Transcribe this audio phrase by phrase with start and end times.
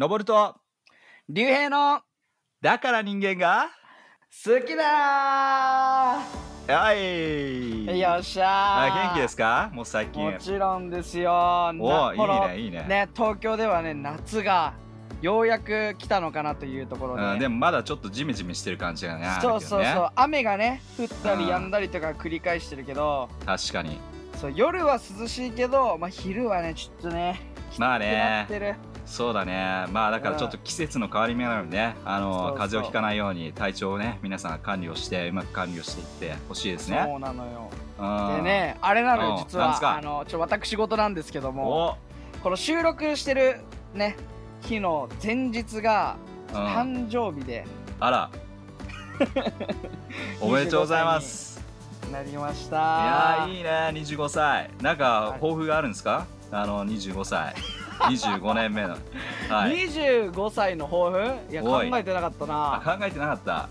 [0.00, 0.56] 登ると
[1.28, 2.00] 竜兵の
[2.62, 3.68] だから人間が
[4.46, 6.22] 好きだは
[6.94, 6.96] い。
[6.96, 9.68] ーよっしゃ元気ですか？
[9.74, 10.22] もう最近。
[10.22, 11.30] もちろんですよ。
[11.78, 12.18] おいい
[12.48, 12.86] ねいいね。
[12.88, 14.72] ね東京ではね夏が
[15.20, 20.08] ようやく来たのかなというところで、うん、でもまだちょっとジメジメしてる感じがねそうそうそう。
[20.16, 23.98] 雨がね降ったりうん止んだりとか繰り返してるけど、確かに。
[24.40, 28.46] そう夜は涼しいけど、まあ、昼はねちょっとねまあね。
[29.06, 29.86] そうだね。
[29.92, 37.02] まあだからちょっと季節の変わり目なのでねあの風邪をひかないように体調をね皆さん管理をしてうまく管理をしていってほしいですね。
[37.04, 37.70] そうなのよ。
[37.98, 38.36] うん。
[38.36, 39.36] でねあれなのうん。
[39.38, 39.96] よ実は。
[39.96, 41.96] あのちょ私事なんですけどもお。
[42.42, 43.60] この収録してる
[43.94, 44.16] ね
[44.62, 46.16] 日の前日が
[46.52, 46.56] うん。
[46.66, 47.64] 誕生日で。
[47.98, 48.30] あら。
[50.40, 51.60] おめでとうございます。
[52.12, 53.70] なりましいたやーいいね。
[53.92, 54.70] 25歳。
[54.82, 55.40] なんかはい。
[55.40, 56.26] 抱負があるんですか？
[56.50, 57.54] あの25歳。
[58.00, 58.96] 25年目の。
[59.48, 59.88] はい。
[59.88, 61.52] 25歳の抱負？
[61.52, 63.68] いや考えてなかったあな考えてなかった。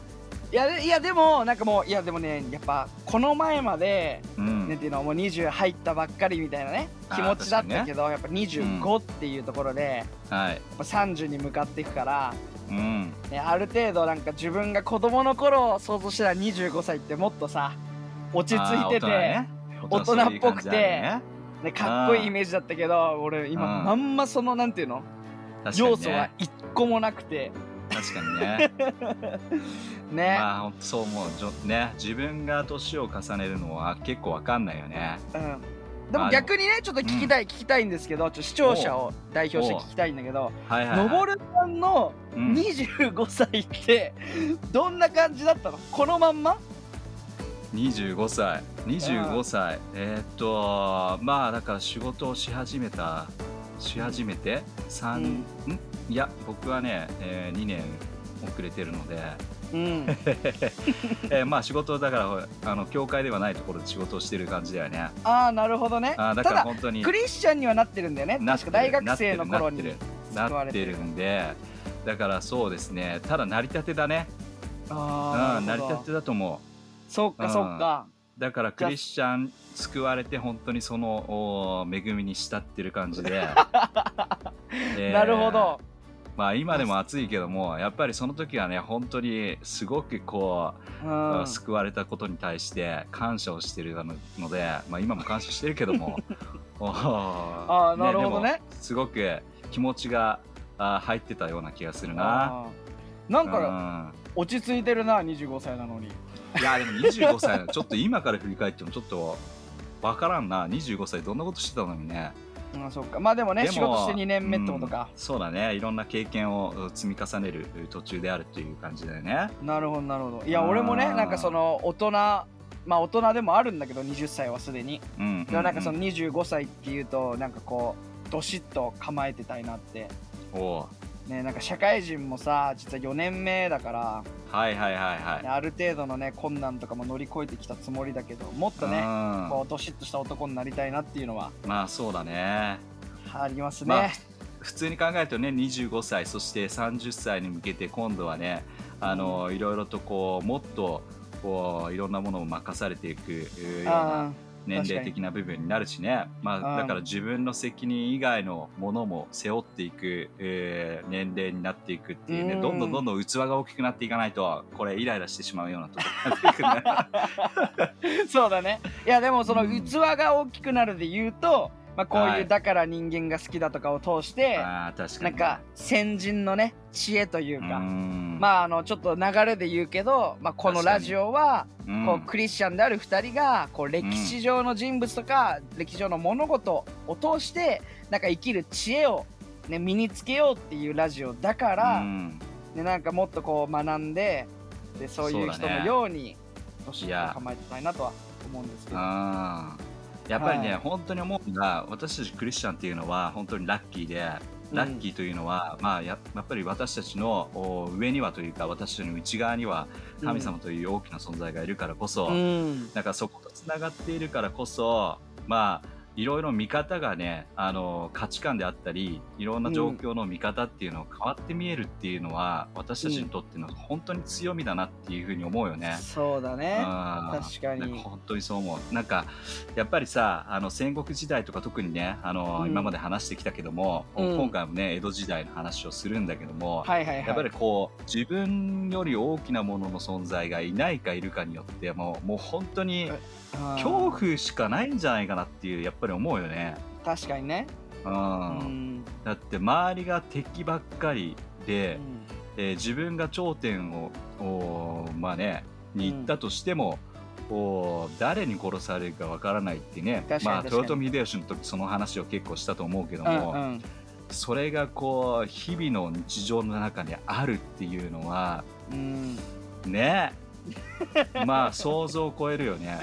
[0.52, 10.50] いやでいやでもなんかもういやでもねやっぱこの前までうん、ねっていうのはもう20入ったばっかりみたいなね気持ちだったけど、やっぱ25っていうところで、はい。
[10.54, 12.34] やっぱ30に向かっていくから、
[12.70, 13.14] うん。
[13.30, 17.74] ね、ある程度なんか自分が子供の頃を想像したら25歳ってもっとさ
[18.34, 19.42] 落ち着いてて、
[19.90, 20.38] 大人ね。
[20.38, 21.14] っぽくて
[21.64, 23.86] ねね、かっこいいイメージだったけど俺今うん。
[23.86, 25.04] まんまそのなんていうの、
[25.64, 27.52] 確かに要素はね一個もなくて。
[27.90, 28.72] 確かにね。
[30.12, 31.68] ね、まあそう思う。
[31.68, 35.20] ね自分が年を重ねるのは結構わかんないよね。
[35.34, 35.42] うん、
[36.12, 42.54] でまあも逆にねちょっと聞きたい、聞きたいんですけどちょっと視聴者を代表して聞きたいんだけどはいはい、はい、のぼるさんのうん。
[42.54, 44.14] 25歳って
[44.72, 45.80] どんな感じだったの？
[45.92, 46.58] このまんま？
[47.74, 48.64] 25歳。
[48.88, 49.80] 25歳。
[49.94, 53.28] えーっとまあだから仕事をし始めた
[53.80, 55.24] し始めて3、うん。
[55.74, 55.80] ん？
[56.10, 57.84] いや僕はね、え2年
[58.44, 59.22] 遅れてるので、
[59.74, 60.06] うん。
[61.30, 65.10] えーまあ仕事だからあの教会ではないところで仕事をしてる感じだよね。
[65.24, 66.16] ああなるほどね。
[66.18, 68.40] あーだから本当にクリスチャンにはなってるんだよね。
[68.44, 69.84] 確か大学生の頃に
[70.34, 71.54] なってるんで。
[72.06, 73.20] だからそうですね。
[73.28, 74.28] ただ成り立てだね。
[74.90, 75.94] うん成りああなるほど。
[75.96, 76.62] 立てだと思
[77.10, 77.50] そっかうん。
[77.52, 78.08] そっか。
[78.08, 83.44] うだからクリスチャン救われて本当にそのお恵みに慕ってる感じで、
[84.98, 85.82] えーなるほど。
[86.38, 91.48] まあ今でも暑いけどもやっぱりその時はね本当にすごくこう、うん。
[91.48, 93.94] 救われたことに対して感謝をしてる
[94.38, 96.18] ので、まあ、今も感謝してるけども。
[96.80, 98.62] あーなるほどね。
[98.80, 99.42] すごく
[99.72, 100.40] 気持ちが
[100.78, 102.68] あー入ってたような気がするな。
[103.28, 104.14] なんかうん。
[104.36, 106.08] 落ち着いてるな25歳なのに
[106.58, 109.38] いやでも25歳ちょっと今から振り返ってもちょっと
[110.02, 110.68] わからんな。
[110.68, 112.32] 25歳どんなことしてたのにね。
[112.74, 113.20] うんそっか。
[113.20, 115.10] まあでもねでも仕事して2年目ってことか。
[115.12, 115.76] うん、そうだね。
[115.76, 119.50] いろんな経験を積み重ねる途中であるという感じだよね。
[119.62, 120.44] なるほどなるほど。
[120.46, 122.48] いや俺もねなんかその大人ま
[122.96, 125.02] あ大人でもあるんだけど20歳はすでに。
[125.20, 127.96] うんうん、なんかその25歳っていうとなんかこ
[128.28, 130.08] うどしっと構えてたいなって。
[130.54, 130.88] お
[131.28, 131.30] う。
[131.30, 135.48] ねなんか社会人もさ実は4年目だからはいはいはいはい。
[135.48, 139.48] ある程度のね困難とかも乗り越えてきたつもりだけどもっとねうん。
[139.50, 142.80] こうどしっとした男になりたいなっていうのはまあそうだね。
[143.34, 144.14] ありますまあね、
[144.60, 148.64] 普通に考えるとね25歳そして30歳に向けて今度はね
[149.02, 151.04] あの、いろいろとこうもっと
[151.42, 153.46] こういろんなものを任されていくよ
[153.82, 154.32] うなあ
[154.70, 162.62] 年齢的な部分になるしね、まうんあ、だから自分の責任以外のものも背負っていく、えー年齢になっていくっていうね、うん。
[162.62, 168.24] どんどんどんどん器が大きくなっていかないとこれイライラしてしまうようなところになっていくね。
[168.24, 168.80] ー そうだね。
[169.06, 172.42] いやでもそのうん器が大きくなるで言うと、まあ、こうはい。
[172.44, 175.24] いうだから人間が好きだとかを通して、あー確かに。
[175.26, 178.38] なんか先人のね知恵というか、うん。
[178.40, 182.06] まああのちょっと流れで言うけど、まあ、このラジオはうん。
[182.06, 189.26] こうクリスチャンである2人がこう歴史上の人物とか歴史上の物事を通してなんか生きる知恵を、
[189.68, 192.02] ね、身につけようっていうラジオだから、
[192.78, 194.48] うなんかもっとこう学んで
[194.98, 196.38] でそういう人のように
[196.86, 198.14] どしっと構えてたいなとは
[198.46, 199.89] 思うんですけど。
[200.30, 200.78] やっぱりね、はい。
[200.78, 204.22] 本当に思うのが私たちクリスチャンっていうのは本当にラッキーで
[204.72, 209.88] ラッキーというのは、まあややっぱり私たちのお上にはというか私たちの内側には
[210.24, 212.94] 神様という大きな存在がいるからこそ、うん。
[212.94, 215.18] なんかそことつながっているからこそ
[215.48, 225.98] まあいろいろ見方がねあの価値観であったりいろんな状況の見方っていうのを変わって見えるっていうのは、私たちにとっての本当に強みだなっていうふうに思うよね。
[226.02, 226.80] そうだね。
[226.80, 226.86] うん。
[227.42, 228.00] 確かに。
[228.00, 228.94] 本当にそう思う。
[228.94, 229.26] なんか
[229.76, 232.70] やっぱりさあの戦国時代とか特にねあの、うん。
[232.70, 234.36] 今まで話してきたけども、うん。
[234.36, 237.28] 今回もね江戸時代の話をするんだけども、はいはいはい。
[237.28, 243.18] やっぱりこう自分より大きなものの存在がいないかいるかによってもうもう本当にうん
[243.76, 246.76] 恐怖しかないんじゃないかなっていうやっぱり思うよね。
[247.04, 247.68] 確かにね。
[248.06, 248.16] ううん。
[249.00, 251.36] んだって周りが敵ばっかり
[251.66, 252.64] で、うん。
[252.64, 255.64] えー自分が頂点をまあね
[255.96, 257.00] に行ったとしても、
[257.50, 260.26] おー誰に殺されるかわからないってね。
[260.28, 263.82] 確かにまあ豊臣秀吉の時その話を結構したと思うけどうんも、うん。
[264.30, 269.38] それがこう日々の日常の中にあるっていうのはうん。
[269.86, 270.34] ね
[271.46, 273.00] まあ想像を超えるよね。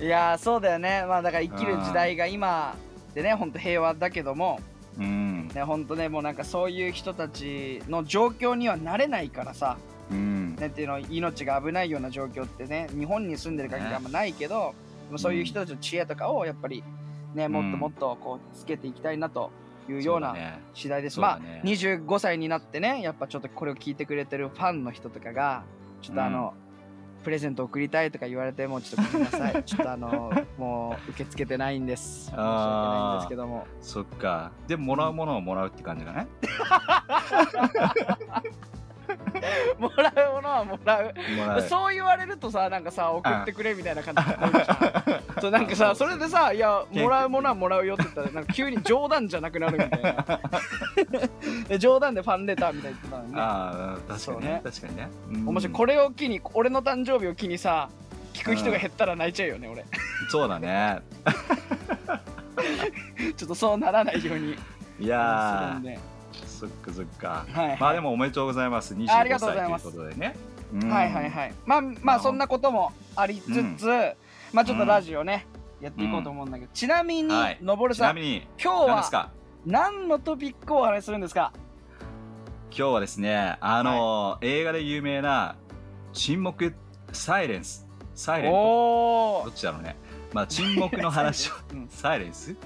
[0.00, 1.04] いやーそうだよね。
[1.06, 2.74] まあだから生きる時代が今
[3.14, 4.60] でねほんと平和だけども。
[4.98, 5.48] うん。
[5.48, 9.76] ねほんとねもうなんかそういう人たちの状況にはなれないからさ。
[10.10, 10.56] うん。
[10.56, 14.74] ねっていうの命が危ないような状況ってね日本に住んでる限りあんまないけど、
[15.06, 16.84] でもそういう人たちの知恵とかをやっぱり
[17.34, 19.50] ねもっともっとこうつけていきたいなと
[19.88, 20.34] いうような
[20.74, 21.62] 次第です、まあそうだね。
[21.64, 25.64] 25歳になってねやっぱちょっとこれを聞いてくれてるファンの人とかが
[26.02, 26.54] ちょっとあの、
[27.22, 29.62] プレゼント送りたいとか言われてもちょっとごめんなさい。
[29.64, 32.26] ちょっとあのもう受け付けてないんです。
[32.26, 33.66] 申し訳ないんですけども。
[33.80, 34.52] そっか。
[34.66, 36.26] でももらうものをもらうって感じだね。
[39.78, 41.00] もらうものはもら
[41.56, 41.62] う。
[41.68, 45.04] そう言われるとさなんかさ送ってくれみたいな感じになるじゃ
[45.38, 45.40] ん。
[45.40, 50.40] そうなんかさそれでさ「いやもらうものはもらうよ」って言ったらなんか急に冗談じゃなくなるみたいな。
[51.68, 53.40] で冗談でファンレターみたいな言ってたのにね。
[53.40, 54.60] ああ確かにね。
[54.64, 55.08] 確かにね。
[55.30, 57.88] 面白いれこれを機に俺の誕生日を機にさ
[58.34, 59.84] 聞く人が減ったら泣いちゃうよね俺。
[60.30, 61.00] そうだね。
[63.36, 64.52] ちょっとそうならないように。
[64.52, 64.56] い
[65.00, 65.72] すやー。
[65.74, 65.98] るんで
[66.46, 67.46] そっかそっか。
[67.52, 67.80] はいはい。
[67.80, 68.94] まあでもおめでとうございます。
[68.94, 70.36] 25ありがとうござい歳ということでね。
[70.90, 71.54] はいはいはい。
[71.66, 73.86] まあまあそんなこともありつつ、
[74.52, 75.46] まあちょっとラジオね、
[75.80, 77.58] やっていこうと思うんだけど、ちなみに、はい。
[77.60, 79.30] のぼるちさなんみに今日は
[79.66, 81.52] 何のトピックをお話しするんですか？
[82.74, 85.56] 今日はですねあのー映画で有名な
[86.14, 86.74] 沈黙
[87.12, 87.86] サイレンス。
[88.14, 89.96] サイレントおどっちだろうね。
[90.32, 91.54] まあ沈黙の話を。
[91.72, 92.56] うん、サイレンス？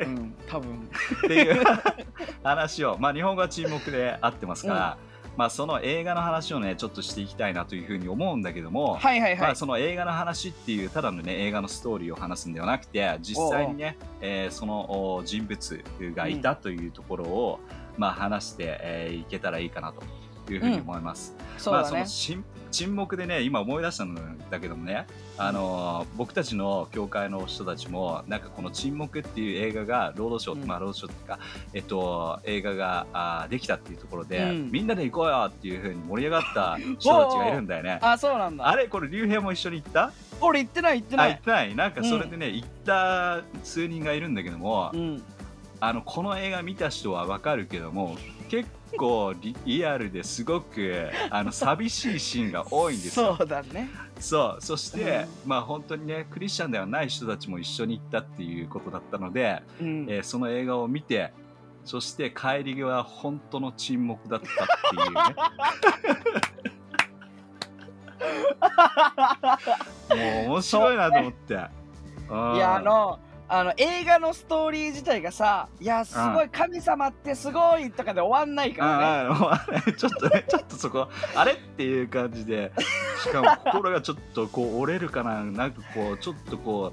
[0.00, 0.88] うん、多分。
[1.24, 1.64] っていう
[2.42, 4.98] 話を、まあ、日本語は沈黙で合ってますから、
[5.36, 17.60] まあ、その映画の話をねちょっとしていきたいなというふうに思うんだけども、はいはいはい、まあ、その映画の話っていうただのね映画のストーリーを話すんではなくて実際にねえーそのお人物がいたというところを、
[17.96, 20.02] まあ、話して、えーいけたらいいかなと
[20.52, 21.34] いうふうに思います。
[21.66, 24.16] まあ、その沈沈黙でね今思い出したん
[24.50, 25.06] だけどもね、
[25.38, 30.66] あのー僕たちの教会の人たちもなんかこの「沈黙」っていう映画がロードショー、うん。
[30.66, 31.38] まあロードショーっていうか、
[31.72, 34.70] えっと、映画があーできたっていうところで、うん。
[34.72, 37.98] みんなで行こうよっていうふうに盛り上がった人たちがいるんだよね。
[38.02, 38.66] あそうなんだ。
[38.68, 40.12] あれこれ竜兵も一緒に行った？
[40.40, 41.30] 俺言ってない言ってあない。
[41.34, 41.74] 行ってない？
[41.76, 45.22] なんかそれでね、行った数人がいるんだけども、うん。
[45.80, 48.16] あのこの映画見た人はわかるけども
[48.48, 48.70] 結構
[49.40, 53.36] リリアルですごくあの寂しいシーンが多いんですよ。
[53.38, 53.88] そうだね。
[54.18, 54.62] そう。
[54.62, 60.06] そして、まあ本当にねクリスチャンではない人たちも一緒に行ったっていうことだったので、うん。
[60.08, 61.32] えーその映画を見て
[61.84, 64.50] そして帰り際本当の沈黙だったっ
[64.90, 65.20] ていうね。
[70.46, 71.54] もう面白いなと思って。
[71.54, 71.56] い
[72.58, 79.04] やあのあの映画のストーリー自体がさ「いやすごい神様ってすごい!」とかで終わんないからね。
[79.04, 82.72] あああちょっとね ちょっとそこあれっていう感じで。
[83.22, 86.92] しかも心がちょっとこう折れるかななんかこうちょっとこ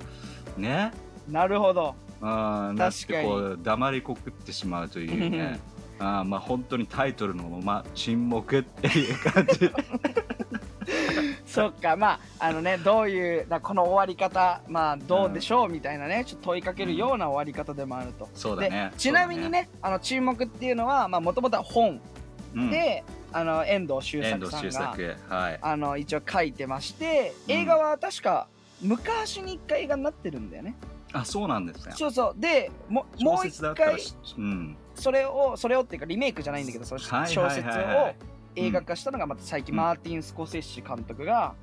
[0.57, 0.91] うね。
[1.29, 1.95] なるほど。
[2.21, 3.27] うん確かに。
[3.27, 5.59] こう黙りこくってしまうというね。
[5.99, 9.69] あーまあ本当にタイトルのまま沈黙っていう感じ
[11.45, 18.89] そっかまああのねどういうだこの終わり方まあどうでしょうみたいなねちょっと問いかけるような終わり方でもあると、そうだね。
[18.91, 22.01] でちなみにねあの沈黙っていうのはもともとは本。
[22.53, 22.69] うん。
[22.69, 25.59] で、あの遠藤周遠作さんが作はい。
[25.61, 28.47] あの一応書いてまして映画は確か
[28.81, 30.75] 昔に一回映画になってるんだよね。
[31.13, 31.93] あそうなんですね。
[31.95, 32.39] そうそう。
[32.39, 34.77] でもも小う一回しうん。
[34.95, 38.15] それをそれをっていうかリメイクじゃないんだけどそのはい小説をい
[38.55, 39.77] 映画化したのがまた最近、うん。
[39.77, 41.53] マーティン・スコセッシ監督が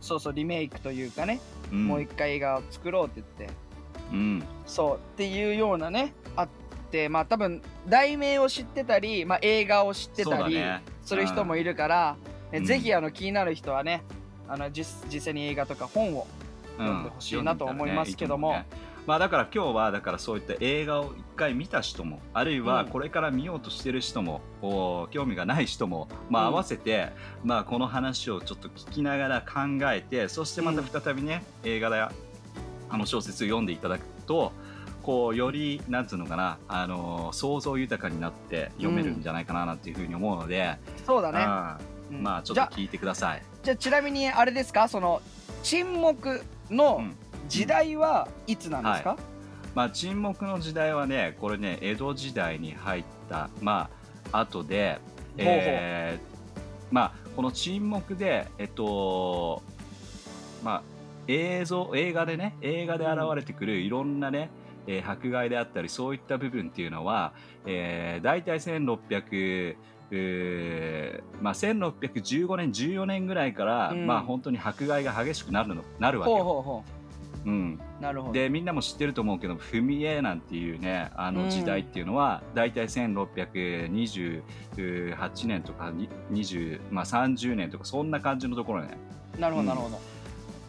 [0.00, 3.54] そうそうリメイクというかね、もう一回映画を作ろうって言って。
[4.12, 4.42] うん。
[4.66, 6.48] そうっていうようなねあっ
[6.90, 10.58] てまあ多分題名を知ってたり、まあ、映画を知ってたり
[11.02, 12.16] する人もいるから、
[12.52, 12.64] えうん。
[12.64, 14.02] ぜひあの気になる人はね
[14.48, 16.26] あの実実際に映画とか本を
[16.76, 22.88] 読んでほしいなと思いますけどもうんまあだから今日はだからそういった映画を一回見た人もあるいはうん。
[22.88, 27.10] これから見ようとしてる人も、こう興味がない人も、まあ、うん合わせて、
[27.44, 32.12] まあ、この話をちょっと聞きながら考えてそしてまた再びね、映画や
[32.88, 34.52] あの小説を読んでいただくと
[35.02, 41.38] こうよりなんつうのかなあの想像豊かになって読めるんじゃないかななんていうふうに思うので、そうだね。
[42.10, 43.42] まあちょっと聞いてください。
[43.62, 44.88] じゃあちなみにあれですか？
[44.88, 45.20] その
[45.62, 47.16] 沈黙うのん
[47.48, 49.16] 時代はいつなんですか、
[49.74, 53.90] まあ、沈黙の時代はねこれね江戸時代に入ったま
[54.32, 55.00] あ後で、
[55.36, 56.34] えー
[56.90, 59.62] まあこの沈黙でえっと
[60.62, 60.82] まあ
[61.26, 64.50] 映像映画でね映画で現れてくるいろんなね、
[64.86, 67.32] えー迫害であったりそういった部分っていうのは、
[67.66, 69.76] えー、大体1600
[70.10, 74.06] えーまあ、1615年14年ぐらいから、うん。
[74.06, 76.36] まあ本当に迫害が激しくなるのなるわけよ。
[76.36, 77.03] ほうほうほう
[77.50, 78.32] ん、うなるほど。
[78.32, 81.34] でみんなも知ってると思うけど踏み絵なんていうねあうん。
[81.34, 88.96] の時代っていうのは、大体1628年とかに20、まあ、30年とかそんな感じのところね。
[89.38, 89.66] なるほうん。
[89.66, 90.00] どなるほど、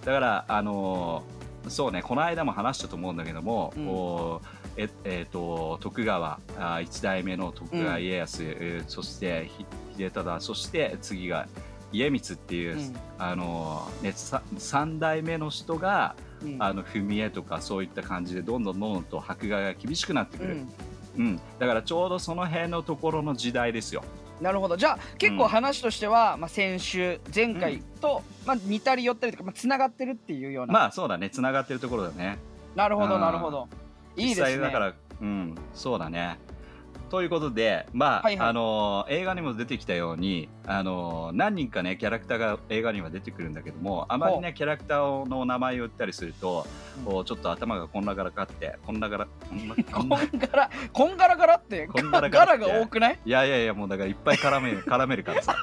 [0.06, 1.36] だからあのー
[1.68, 3.88] そうねこの間も話したと思うんだけども、うん。
[3.88, 9.66] こうええーと徳川あ一代目の徳川家康、えーそしてひ
[9.98, 11.48] 秀忠そして次が
[11.92, 12.96] 家光っていう、うん。
[13.18, 16.16] あのーね、さ3代目の人が
[16.54, 16.64] うん。
[16.64, 20.58] あの踏み絵とかそういった感じでどんどんどんどんと迫害が厳しくなってくる、
[21.18, 21.26] うん。
[21.26, 21.42] うん。
[21.60, 24.04] だからちょうどその辺のところの時代ですよ。
[24.42, 31.30] なるほどじゃあ結構話としては、まあ、先週前回と、まあ、似たり寄ったりとか、まあ、つながってるっていうような、まあそうだね。
[31.30, 32.38] つながってるところだね。
[32.76, 33.22] なるほどうん。
[33.22, 33.70] なるほど。
[34.18, 34.46] いい実ですね。
[34.58, 35.56] 際だからうん。
[35.74, 36.38] そうだね。
[37.16, 38.50] ということで、まあ、はいはい。
[38.50, 46.68] あのー映画にも出てきたように、あのー何人かね、キャラクターが映画には出てくるんだけども、あまりね、キャラクターの名前を言ったりすると、
[47.08, 47.24] うん。
[47.24, 49.28] ちょっと頭がこんながらかって、こんながら、
[49.94, 53.20] こんな、がら こんがらがらってこんがらがらが多くない？
[53.26, 55.56] いやいやいや、もうだからいっぱい絡める、 絡めるからさ。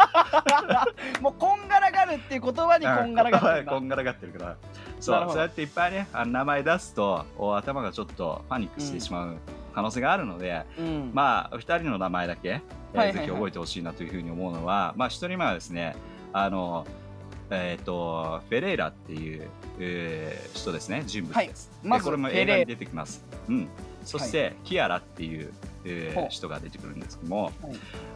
[1.21, 3.62] もうこんがらがるっていう言葉にこんがらがってる。
[3.62, 4.56] んだこんがらがってるから。
[5.00, 9.37] そうそうやっていっぱいね、あの名前出すと、お頭がちょっとパニックしてしまう
[9.73, 11.11] 可能性があるので、うん。
[11.12, 13.26] まあ、2人の名前だけ、えーはいはいはい。
[13.26, 15.97] ぜひ覚えてほしいなというふうに思うのは、まあ、1人目はですね、
[16.33, 16.87] あの、
[17.50, 19.49] えっ、と、フェレーラっていう、
[19.79, 21.71] えー人ですね、人物です。
[21.83, 23.25] まずでこれも映画に出てきます。
[23.49, 23.69] うん。
[24.05, 25.52] そして、キアラっていう、
[25.85, 27.55] えー人が出てくるんですけども、はい。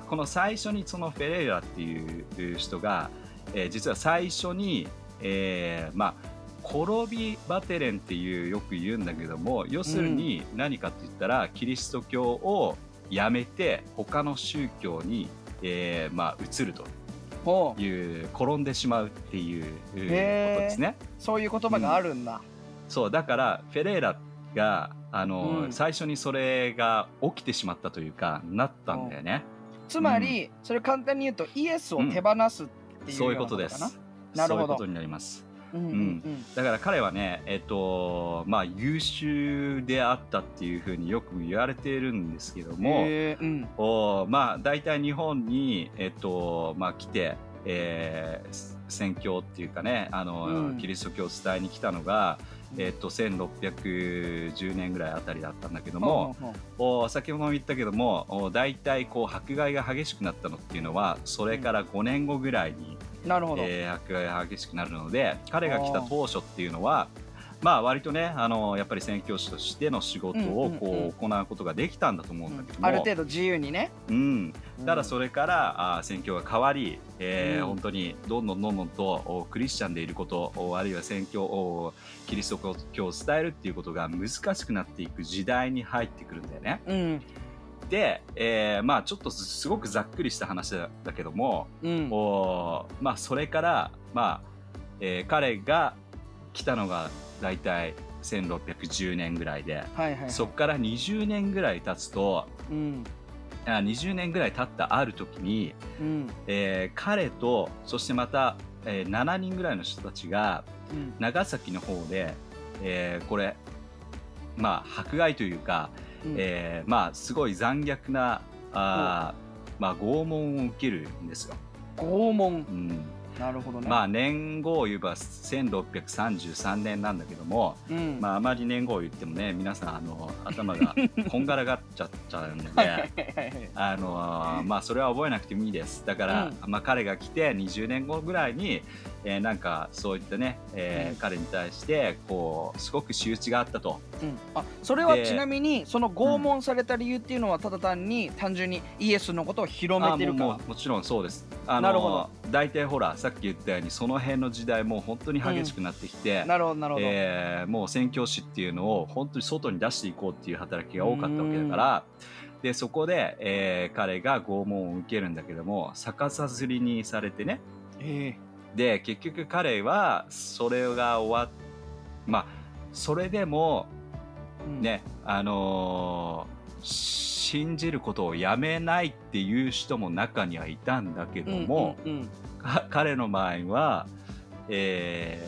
[0.09, 3.11] この最初にそのフェレーラっていう人が、
[3.55, 4.89] えー実は最初に、
[5.21, 6.15] えーまあ、
[6.67, 12.77] 転びバテレンっていうよく言うんだけども要するに何かって言ったら、キリスト教を
[13.09, 15.29] やめて他の宗教に、
[15.63, 16.85] えーまあ、移ると
[17.81, 20.97] いう転んでしまうっていうことですね。
[21.19, 22.41] そういう言葉があるんだ、
[22.89, 24.19] そうだからフェレーラ
[24.55, 25.73] があの、うん。
[25.73, 29.45] 最初にそれが起きてしまったというかなったんだよね。
[29.89, 33.99] つまり、それ簡単に言うとイエスを手放すっていうそういうことです。
[34.35, 34.59] なるほど。
[34.59, 35.46] そういうことになります。
[35.77, 35.95] うんうんう
[36.29, 36.45] ん。
[36.55, 43.69] だから彼はね、えっと、まあ優秀であったっていうふうによく言われているんですけども、へーうん。
[43.77, 50.79] おまあ大体日本に、えっと、まあ来て、えー宣教っていうかね、あの、うん。
[50.79, 52.39] キリスト教を伝えに来たのが、
[52.79, 67.09] えっと、1610年ぐらいあたりだったんだけども、ほうほうほお先ほども言ったけどもお大体こう迫害が激しくなったのっていうのはそれから5年後ぐらいに、うなるほど、えー激しくなるので彼が来た当初っていうのは
[67.63, 71.13] まあ割とねあのやっぱり宣教師としての仕事をこう、うんうん。
[71.13, 77.67] 行うことができたんだと思うんだけども、ある程度自由にね、うん、ただれそれから、あー宣教が変わり、えーうん。
[77.69, 81.95] 本当にどんどんどんどんとおクリスチャンでいることおあるいは宣教お
[82.27, 86.83] キリスト教を伝えるっていうことが難しくなっていく時代に入ってくるんだよね。
[86.87, 87.23] うん
[87.89, 92.09] で、えーまあちょっとすごくざっくりした話だだけども、うん。
[92.11, 94.49] おまあそれから、まあ
[95.01, 95.95] えー彼が
[96.53, 100.31] 来たのが大体1610年ぐらいで、はいはいはい。
[100.31, 103.05] そこから20年ぐらい経つとうん。
[103.67, 106.27] あ20年ぐらい経ったある時に、うん。
[106.47, 111.15] えー彼とそしてまた、えー7人ぐらいの人たちがうん。
[111.19, 112.35] 長崎の方で、
[112.83, 113.55] えーこれ
[114.57, 115.91] まあ迫害というか、
[116.27, 116.35] うん。
[116.39, 118.41] えーまあすごい残虐な
[118.73, 121.55] あー、まあ、拷問を受けるんですよ。
[121.97, 122.67] 拷問。
[122.69, 123.01] うん。
[123.39, 123.87] なるほどね。
[123.87, 128.19] まあ年号を言えば1633年なんだけども、うん。
[128.21, 130.95] まあ、あまり年号を言ってもね皆さんあの頭が
[131.31, 133.71] こんがらがっちゃっちゃうので。
[133.75, 136.03] あのーまあそれは覚えなくてもいいです。
[136.07, 138.83] だから、まあ、彼が来て20年後ぐらいに、
[139.29, 141.17] えーなんかそういったね、えーうん。
[141.17, 144.01] 彼に対してこうすごく仕打ちがあったと。
[144.23, 151.47] うん、あそれはでちなみにその拷問された理由っていうのはただ単に単純にイエスのことを広めてるかもうもちろんそうです。
[151.67, 152.15] あなるほど。
[152.15, 162.05] の大体ほらさっき言ったようにその辺の時代もう本当に激しくなってきて、なるほどなるほど、えーもう宣教師っていうのを本当に外に出していこうっていう働きが多かったわけだから
[162.63, 167.61] でそこで、えー彼が拷問を受けるんだけども逆さずりにされてね
[168.01, 168.37] え
[168.77, 171.49] で結局彼はそれが終わっ
[172.27, 172.47] まあ
[172.93, 173.97] それでもえ
[174.67, 174.81] うん。
[174.83, 182.29] ね、あのー信じることをやめないっていう人も中にはいたんだけども、うんうん
[182.59, 184.07] か彼の場合は、
[184.69, 185.41] え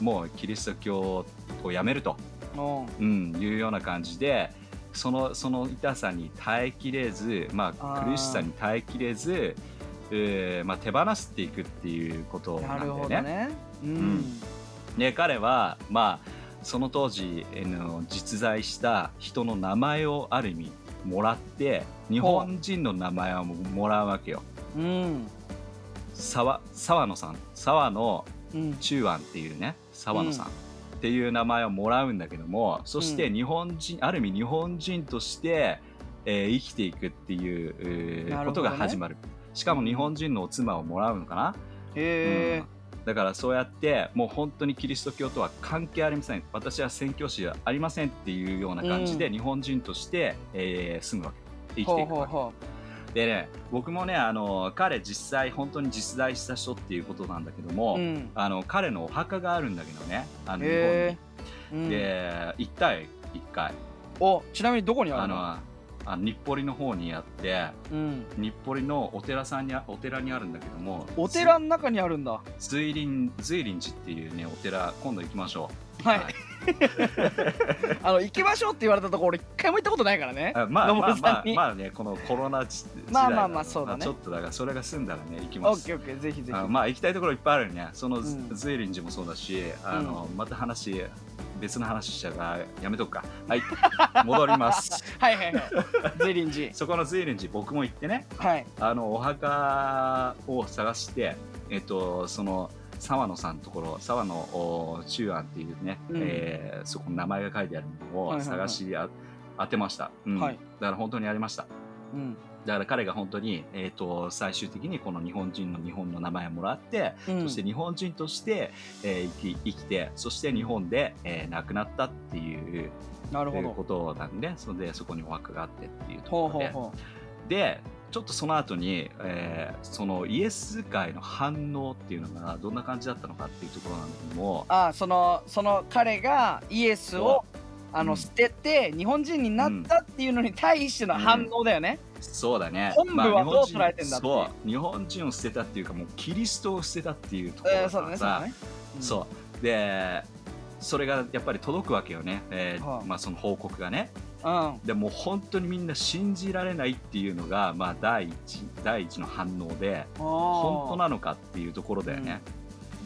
[0.00, 1.26] ーもうキリスト教
[1.62, 2.16] をやめると、
[2.56, 2.86] うん。
[2.98, 4.50] うん、いうような感じで
[4.92, 9.54] そのその痛さに耐えきれず、まあ、苦しさに耐えきれず、
[10.10, 13.50] えーまあ、手放していくっていうことなんだよね。
[13.82, 14.24] うん、ん。
[14.98, 16.30] で彼はまあ
[16.62, 20.72] その当時えーの実在した人の名前をある意味
[21.04, 24.42] もらって日本人の名前をもらうわけよ。
[24.76, 25.26] うん。
[26.14, 27.36] 沢沢野さん。
[27.54, 28.74] 沢野うん。
[28.78, 30.48] 中安っていうね沢野さん、っ
[31.00, 35.80] ていう名前をもらうんだけどもそして日本人、ある意味日本人として、
[36.24, 39.16] えー生きていくっていう、えーことが始まる
[39.54, 41.54] しかも日本人のお妻をもらうのかな、
[41.94, 42.64] へえ、
[42.96, 43.04] うん。
[43.04, 46.42] だからそうやってもう本当にキリスト教とは関係ありません。
[46.52, 49.32] 私は宣教師ではありませんっていうような感じで、うん。
[49.32, 51.38] 日本人として、えー住むわけ。
[51.76, 52.32] 生きほていうくわけ。
[52.32, 52.52] ほうほ
[53.14, 58.30] でね僕もねあの彼実際本当に実在した人っていうことなんだけども、ううん。
[58.34, 61.18] あの彼のお墓があるんだけどねあの日本に。
[61.72, 63.72] うん、で行ったよ一回。
[64.20, 65.34] おちなみにどこにああの？
[65.34, 65.58] るの
[66.06, 72.40] あの日暮里の方にあってうん、日暮里のお寺さんにあお寺にあるんだけどもお寺の中にあるんだ。
[72.58, 75.70] 随林随林寺っていうねお寺今度行きましょ
[76.00, 76.08] う。
[76.08, 76.20] はい
[78.02, 80.52] あの行きましょうって言われたところ俺一回も行ったことないからね。
[80.54, 84.02] あまあ野まあまあまあねこのコロナ時時代まあまあまあそうだね。
[84.04, 85.82] ちょっとだからそれが済んだらね行きオます。
[85.84, 86.58] ッケーオッケーぜひぜひ。
[86.58, 87.88] あまあ行きたいところいっぱいあるよね。
[87.92, 88.54] そのずうん。
[88.54, 91.04] 随林寺もそうだしあの、また話
[91.60, 93.24] 別の話しちゃうからやめとくか。
[93.48, 93.62] はい。
[94.24, 95.04] 戻ります。
[95.18, 95.64] はいはいはい。
[96.18, 96.70] ゼリンジ。
[96.72, 98.26] そこの随林寺僕も行ってね。
[98.38, 98.66] はい。
[98.80, 101.36] あのお墓を探して
[101.70, 102.70] えっとその
[103.04, 106.20] 沢野さんのところ沢野お中安っていうね、うん。
[106.22, 109.08] えーそこの名前が書いてあるのを探しあ
[109.58, 110.40] 当てました、うん。
[110.40, 110.58] はい。
[110.80, 111.66] だから本当にありました。
[112.14, 112.36] うん。
[112.64, 117.42] だから彼が本当に、えー、と最終的にこの日本人の日本の名前をもらって、うん。
[117.42, 122.90] そして日本人として、えー生き生きてそして日本で、えー亡くなったっていう
[123.30, 126.68] なるほこどとなんでそれでそこにお墓があってっていうところで。
[126.68, 126.92] ほうほうほ
[127.48, 127.80] で
[128.14, 134.66] ちょっとその後に、えーそのイエス会の反応っていうのがどんな感じだったのかっていうところなんだけども。
[134.68, 137.44] うあそのその彼がイエスを
[137.92, 138.16] あのうん。
[138.16, 142.92] 捨てて日本人になったっていうのに対しての反応だよね、そうだね。
[142.94, 144.32] 本部はどう捉えてんだっていう。
[144.32, 144.68] そう。
[144.68, 148.54] 日本人を捨てたっていうかもうキリストを捨てたっていうところだえーそうだねそうだね、
[148.94, 149.02] うん。
[149.02, 149.26] そ
[149.60, 149.62] う。
[149.62, 150.22] で
[150.84, 154.10] それがやっぱり届くわけよね、えーはあまあ、その報告がね。
[154.44, 154.80] うん。
[154.84, 162.42] でもう本当にみんな信じられないっていうのが、まあ、第一第一の反応で本当なのかっていうところだよね、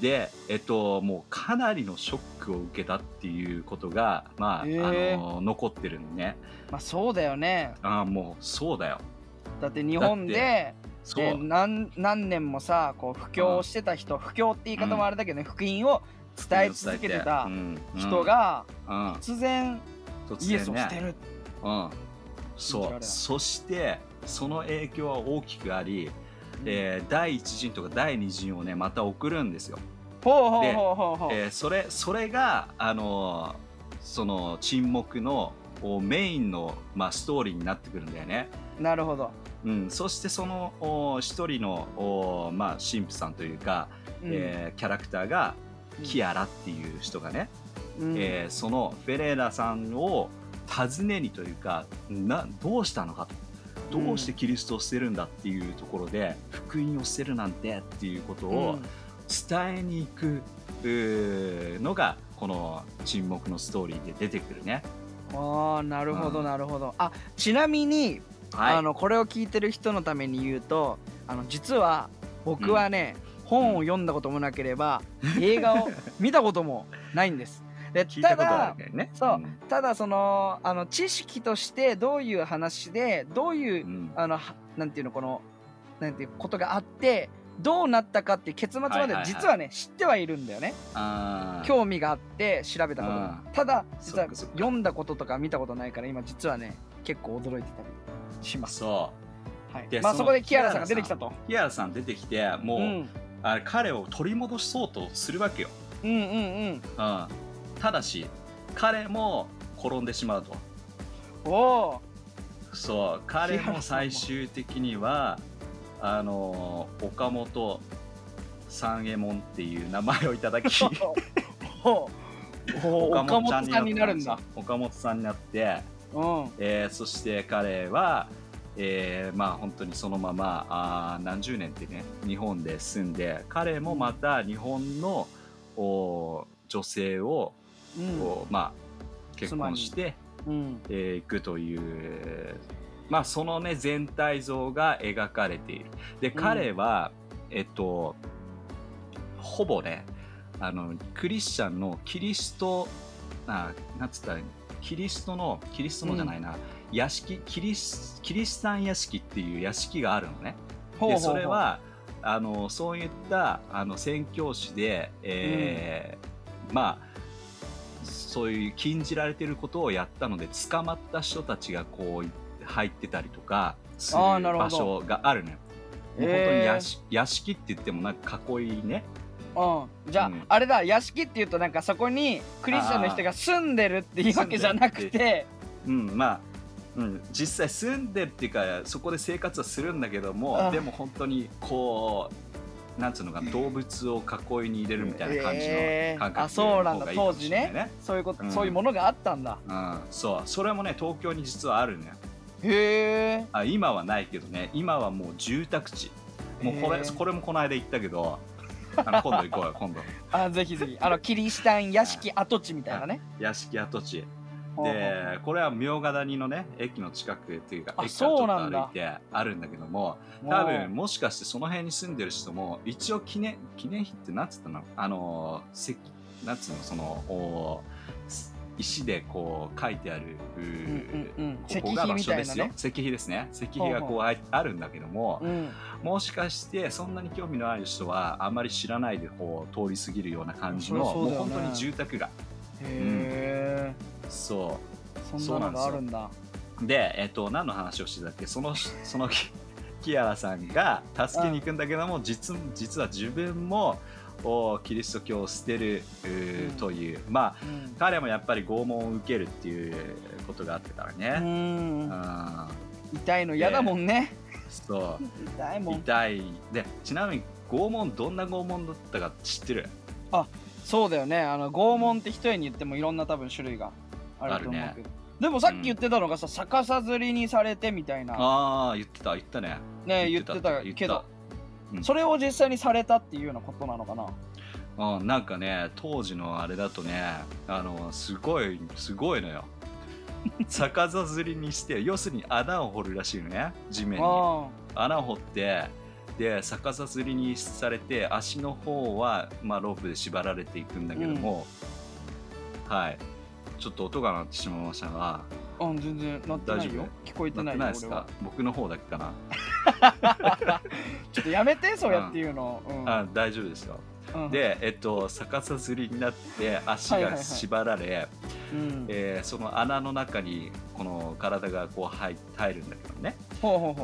[0.01, 5.15] で、えっと、もうかなりのショックを受けたっていうことが、まあへー。
[5.15, 6.37] あの残ってるんね。
[6.71, 7.75] まあそうだよね。
[7.83, 8.99] ああもうそうだよ。
[9.61, 16.03] だって日本でそう、で何何年もさこう布教をしてた人布教って言い方もあれだけどね、福音を
[16.49, 17.79] 伝え続けてたうん。
[17.97, 19.81] 人、が突然
[20.41, 21.15] イエスを捨てねる、
[21.63, 21.91] うん、
[22.57, 22.97] そう。
[23.01, 26.11] そしてその影響は大きくあり、
[26.65, 29.79] えー第一陣とか第二陣をねまた送るんですよ、
[30.25, 33.69] ほうほうでほうほうほう、えーそれそれがあのー
[34.01, 38.49] その沈黙のおメインの、まあ、ストーリーになってくるんだよね、
[38.81, 39.31] なるほど、
[39.65, 43.89] うん、そしてそのお一人のお、まあ、神父さんというか、
[44.23, 44.31] うん。
[44.33, 45.55] えーキャラクターが
[46.03, 47.49] キアラっていう人がね、
[47.99, 48.15] うん。
[48.17, 50.29] えーそのフェレーラさんを
[50.67, 53.49] 尋ねにというかなどうしたのかと。
[53.91, 58.79] どうしてキリストを捨てるんだっていうところで、福音を捨てるなんてっていうことを
[59.49, 60.43] 伝えに行く
[61.81, 64.83] のがこの沈黙のストーリーで出てくるね。
[65.33, 66.45] うん、ああなるほどうん。
[66.45, 66.95] なるほど。
[66.99, 68.21] あちなみに、
[68.53, 72.11] はい、あのこれを聞いてる人のために言うとあの実は
[72.45, 73.17] 僕はね、
[73.49, 75.03] 本を読んだこともなければ
[75.41, 75.89] 映画を
[76.21, 77.65] 見たこともないんです。
[77.93, 79.11] で ただね。
[79.15, 79.59] そうん。
[79.69, 84.13] ただそのあの知識としてどういう話でどういう、うん。
[84.15, 85.41] あのはなんていうのこの
[85.99, 90.75] なんていうことがあってどうなったかって結末まで実はね知ってはいるんだよね。
[91.65, 93.41] 興味があって調べたことが。
[93.47, 93.53] うん。
[93.53, 97.89] ただ実は読んだこととか見たことないから今実はね結構驚いてたり
[98.43, 99.13] します、そ
[99.73, 100.01] はい。
[100.03, 101.29] まあそこでキアラさんが出てきたと。
[101.29, 103.11] うキアラさん出てきてもう、うん
[103.43, 105.69] あれ彼を取り戻そうとするわけよ、
[106.03, 106.71] うんうんうん。
[106.73, 106.81] うん、
[107.81, 108.27] ただし
[108.75, 109.49] 彼も
[109.79, 110.57] 転んでしまうと。
[111.45, 112.01] おお
[112.73, 115.39] そう彼もも最終的には
[116.01, 117.81] あの岡本
[118.69, 120.69] 三右衛門っていう名前をいただき
[122.85, 124.39] 岡本さんになるんだ。
[124.55, 125.81] 岡本さんになって、
[126.13, 126.51] うん。
[126.59, 128.29] えーそして彼は、
[128.81, 135.27] えーまあ本当にそのままあー何十年ってね日本で住んで彼もまた日本の
[135.77, 137.53] お女性を、
[137.99, 138.21] うん。
[138.51, 138.73] まあ
[139.37, 140.15] 結婚して
[140.47, 140.81] うん。
[140.89, 142.55] えーいくという、
[143.11, 145.87] まあ、そのね全体像が描かれている。
[146.21, 147.11] で彼は、
[147.51, 148.15] えっと
[149.39, 150.05] ほぼね
[150.61, 152.87] あのクリスチャンのキリスト
[153.47, 154.51] あなんつったらいいの？
[154.81, 156.57] キリストのキリストのじゃないな、
[156.93, 160.57] 屋敷キリスキリシタン屋敷っていう屋敷があるのね。
[161.01, 161.81] でそれは
[162.23, 166.29] あのそういったあの宣教師で、えー
[166.73, 167.09] まあ
[168.05, 175.57] そういう禁じられてることをやったので捕まった人たちがこう入ってたりとかする場所があるのよ。
[176.19, 179.05] も本当に屋敷屋敷って言ってもなんか囲いね。
[179.59, 180.43] うん、じゃあ、うん。
[180.49, 185.47] あれだ屋敷っていうとなんかそこにクリスチャンの人が住んでるっていうわけじゃなくて。
[185.87, 186.41] うん、まあ、
[186.97, 192.31] うん、実際住んでるっていうかそこで生活はするんだけどもあでも本当にこ
[192.99, 194.23] うなんつうのかな動物を
[194.61, 196.15] 囲いに入れるみたいな感じえー。
[196.15, 197.07] の感覚あそうなんだ。
[197.15, 197.91] 当時ね。
[198.01, 198.51] そういうこと、うん。
[198.51, 199.59] そういうものがあったんだ。
[199.67, 202.13] うん、そうそれもね東京に実はあるね。
[202.63, 204.71] へえあ今はないけどね。
[204.75, 206.11] 今はもう住宅地。
[206.61, 208.41] もうこれこれもこの間言ったけど
[209.05, 210.01] あの今度行こうよ今度。
[210.33, 210.97] あぜひぜひ。
[211.01, 213.21] あのキリシタン屋敷跡地みたいなね。
[213.39, 214.25] 屋敷跡地。
[214.81, 224.85] でこれは茗ヶ谷のね駅の近くっていうかあ駅からちょっと歩いてあるんだけども多分もしかしてその辺に住んでる人も一応記念記念碑ってなんつったの？
[224.97, 225.97] あの石
[226.45, 226.79] なんつうの？
[226.83, 227.83] そのお
[228.79, 231.45] 石でこう書いてある、ううんうん。
[231.45, 233.49] うんここが場所ですよ石石碑ですね。
[233.53, 235.69] 石碑がこうああるんだけどもうん。
[236.03, 241.05] もしかしてそんなに興味のある人はあんまり知らないでこう通り過ぎるような感じのね。
[241.05, 242.31] もう本当に住宅が
[242.81, 243.95] へえ、
[244.29, 244.79] そ
[245.37, 245.41] う。
[245.41, 246.31] そんなのがあるんだ。
[246.81, 248.47] で、えっと、何の話をしてたっけ？
[248.47, 249.51] そのそのキ
[250.01, 253.99] キアラさんが助けに行くんだけども、実実は自分も
[254.45, 256.03] おキリスト教を捨てる、
[256.79, 257.21] という。
[257.29, 257.95] まあうん。
[257.99, 259.95] 彼もやっぱり拷問を受けるっていう
[260.47, 262.09] ことがあってからうね、うん。
[262.09, 262.69] ん。
[263.15, 264.33] 痛いの嫌だもんね。
[264.69, 265.19] そ
[265.57, 265.95] 痛いうもん。
[265.97, 266.43] 痛い。
[266.73, 269.89] でちなみに拷問どんな拷問だったか知ってる？
[270.85, 271.41] そうだよね。
[271.41, 273.93] あの拷問って一重に言ってもいろんな多分種類が
[274.41, 278.35] あると思うけど、でもさっき言ってたのがさ、逆さずりにされてみたいな。
[278.39, 279.77] ああ言ってた言ったね。
[280.07, 281.25] ね言ってた言けど
[281.93, 282.05] うん。
[282.05, 284.27] それを実際にされたっていうようなことなのかな？
[285.19, 287.23] うん、なんかね当時のあれだとね
[287.69, 289.65] あのすごいすごいのよ。
[290.69, 294.25] 逆さずりにして要するに穴を掘るらしいのね地面に。
[294.25, 295.85] あ穴を掘って
[296.39, 301.67] で逆さずりにされて足の方は、まあ、ロープで縛られていくんだけども、
[302.89, 303.19] はい。
[303.79, 305.41] ちょっと音が鳴ってしまいましたが。
[305.81, 307.07] あうん全然なってないよ。
[307.25, 308.27] 聞こえて鳴ないよないですか？
[308.43, 309.33] 僕の方だけかな、
[311.33, 313.09] ちょっとやめてそうやっていうの、うん。
[313.09, 314.01] あ大丈夫ですよ。
[314.35, 314.51] うん。
[314.51, 318.29] でえっと逆さずりになって足が縛られ、
[319.43, 323.37] その穴の中にこの体がこう入入るんだけどね。